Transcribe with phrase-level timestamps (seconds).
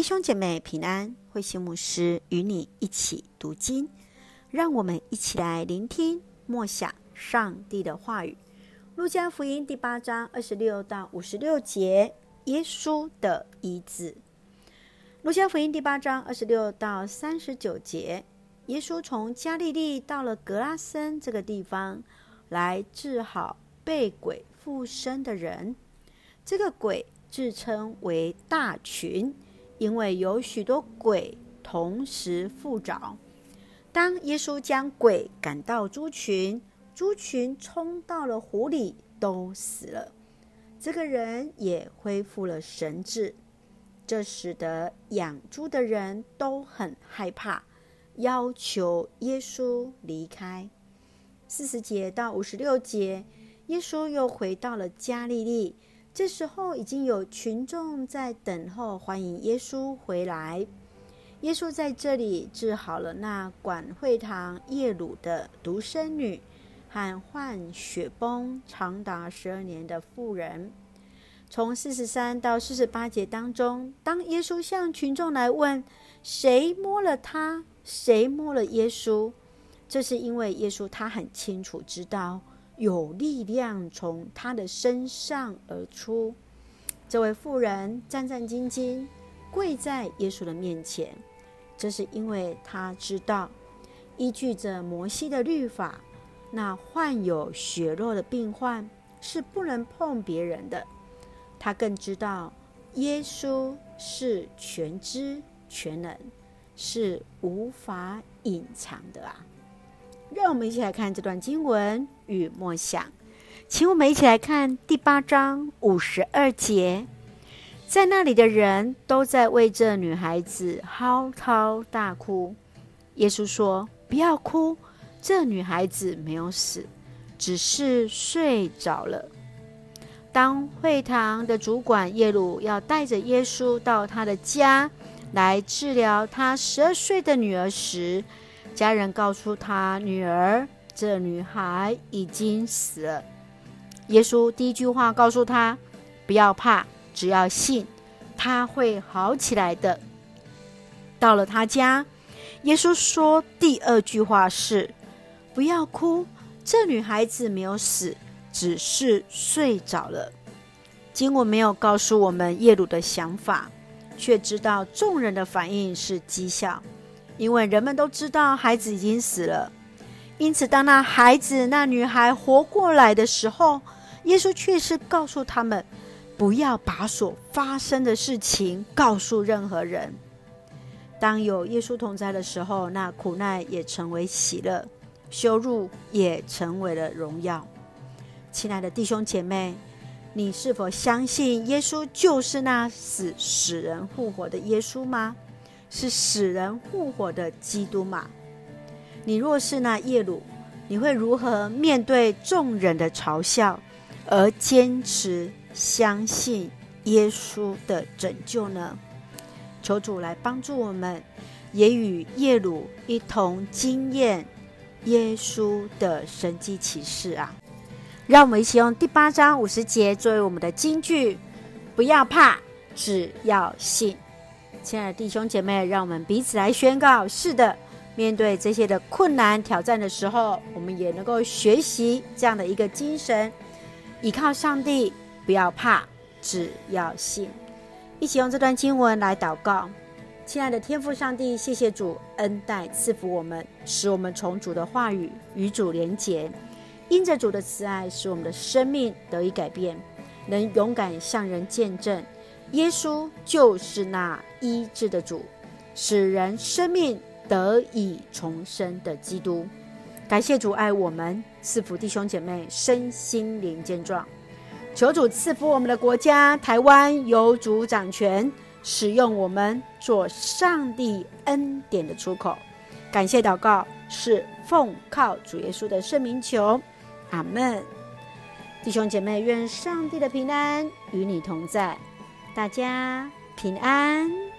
[0.00, 3.86] 弟兄姐妹平安，慧心牧师与你一起读经，
[4.50, 8.34] 让我们一起来聆听默想上帝的话语。
[8.96, 12.14] 路加福音第八章二十六到五十六节，
[12.46, 14.16] 耶稣的医治。
[15.20, 18.24] 路加福音第八章二十六到三十九节，
[18.68, 22.02] 耶稣从加利利到了格拉森这个地方，
[22.48, 25.76] 来治好被鬼附身的人。
[26.42, 29.34] 这个鬼自称为大群。
[29.80, 33.16] 因为有许多鬼同时附着，
[33.90, 36.60] 当耶稣将鬼赶到猪群，
[36.94, 40.12] 猪群冲到了湖里，都死了。
[40.78, 43.34] 这个人也恢复了神智，
[44.06, 47.62] 这使得养猪的人都很害怕，
[48.16, 50.68] 要求耶稣离开。
[51.48, 53.24] 四十节到五十六节，
[53.68, 55.74] 耶稣又回到了加利利。
[56.12, 60.66] 这时候已经有群众在等候，欢迎耶稣回来。
[61.42, 66.40] 耶稣在这里治好了那管会堂业掳的独生女
[66.90, 70.72] 和患血崩长达十二年的妇人。
[71.48, 75.82] 从四十三到四十八节当中，当耶稣向群众来问
[76.22, 79.32] 谁摸了他，谁摸了耶稣，
[79.88, 82.40] 这是因为耶稣他很清楚知道。
[82.80, 86.34] 有力量从他的身上而出。
[87.10, 89.06] 这位妇人战战兢兢
[89.50, 91.14] 跪在耶稣的面前，
[91.76, 93.50] 这是因为他知道，
[94.16, 96.00] 依据着摩西的律法，
[96.50, 98.88] 那患有血肉的病患
[99.20, 100.82] 是不能碰别人的。
[101.58, 102.50] 他更知道，
[102.94, 106.16] 耶稣是全知全能，
[106.74, 109.44] 是无法隐藏的啊。
[110.32, 113.04] 让我们一起来看这段经文与默想，
[113.66, 117.04] 请我们一起来看第八章五十二节，
[117.88, 122.54] 在那里的人都在为这女孩子嚎啕大哭。
[123.16, 124.78] 耶稣说：“不要哭，
[125.20, 126.86] 这女孩子没有死，
[127.36, 129.28] 只是睡着了。”
[130.32, 134.88] 当会堂的主管耶鲁要带着耶稣到他的家
[135.32, 138.22] 来治疗他十二岁的女儿时，
[138.74, 143.22] 家人告诉他女儿，这女孩已经死了。
[144.08, 145.76] 耶稣第一句话告诉他
[146.26, 147.86] ：“不要怕，只要信，
[148.36, 150.00] 她会好起来的。”
[151.20, 152.04] 到了他家，
[152.62, 154.88] 耶稣说第二句话是
[155.54, 156.26] ：“不要哭，
[156.64, 158.16] 这女孩子没有死，
[158.52, 160.32] 只是睡着了。”
[161.12, 163.70] 经文没有告诉我们耶鲁的想法，
[164.16, 166.82] 却知道众人的反应是讥笑。
[167.40, 169.72] 因为人们都知道孩子已经死了，
[170.36, 173.80] 因此当那孩子、那女孩活过来的时候，
[174.24, 175.82] 耶稣却是告诉他们，
[176.36, 180.14] 不要把所发生的事情告诉任何人。
[181.18, 184.86] 当有耶稣同在的时候，那苦难也成为喜乐，
[185.30, 187.66] 羞辱也成为了荣耀。
[188.52, 189.74] 亲爱的弟兄姐妹，
[190.34, 195.34] 你是否相信耶稣就是那死使人复活的耶稣吗？
[195.90, 198.26] 是使人复活的基督吗？
[199.24, 200.42] 你若是那耶鲁，
[200.88, 203.78] 你会如何面对众人的嘲笑，
[204.26, 206.70] 而坚持相信
[207.04, 208.96] 耶稣的拯救呢？
[209.82, 211.22] 求主来帮助我们，
[211.72, 214.46] 也与耶鲁一同经验
[215.04, 217.54] 耶稣的神迹奇事啊！
[218.26, 221.36] 让我们一起用第八章五十节作为我们的金句：
[221.96, 222.56] 不要怕，
[222.94, 224.16] 只要信。
[224.82, 227.76] 亲爱的弟兄姐妹，让我们彼此来宣告：是的，
[228.16, 233.52] 面对这些的困难挑战的时候，我们也能够学习这样的一个精神，
[234.22, 235.12] 依靠上帝，
[235.44, 236.02] 不要怕，
[236.40, 237.48] 只要信。
[238.18, 239.88] 一起用这段经文来祷告：
[240.46, 246.50] 亲爱的天父上帝，谢谢主恩待赐福我们，使我们从主的话语与主连结，
[247.10, 249.96] 因着主的慈爱，使我们的生命得以改变，
[250.46, 252.22] 能勇敢向人见证。
[252.72, 255.44] 耶稣就是那医治的主，
[255.94, 259.66] 使人生命得以重生的基督。
[260.28, 264.24] 感谢主爱我们，赐福弟兄姐妹身心灵健壮。
[264.94, 268.50] 求主赐福我们的国家台湾，有主掌权，
[268.82, 272.56] 使用我们做上帝恩典的出口。
[273.10, 276.80] 感谢祷告是奉靠主耶稣的圣名求，
[277.30, 277.82] 阿门。
[278.84, 281.98] 弟兄姐妹，愿上帝的平安与你同在。
[282.60, 283.26] 大家
[283.56, 284.49] 平安。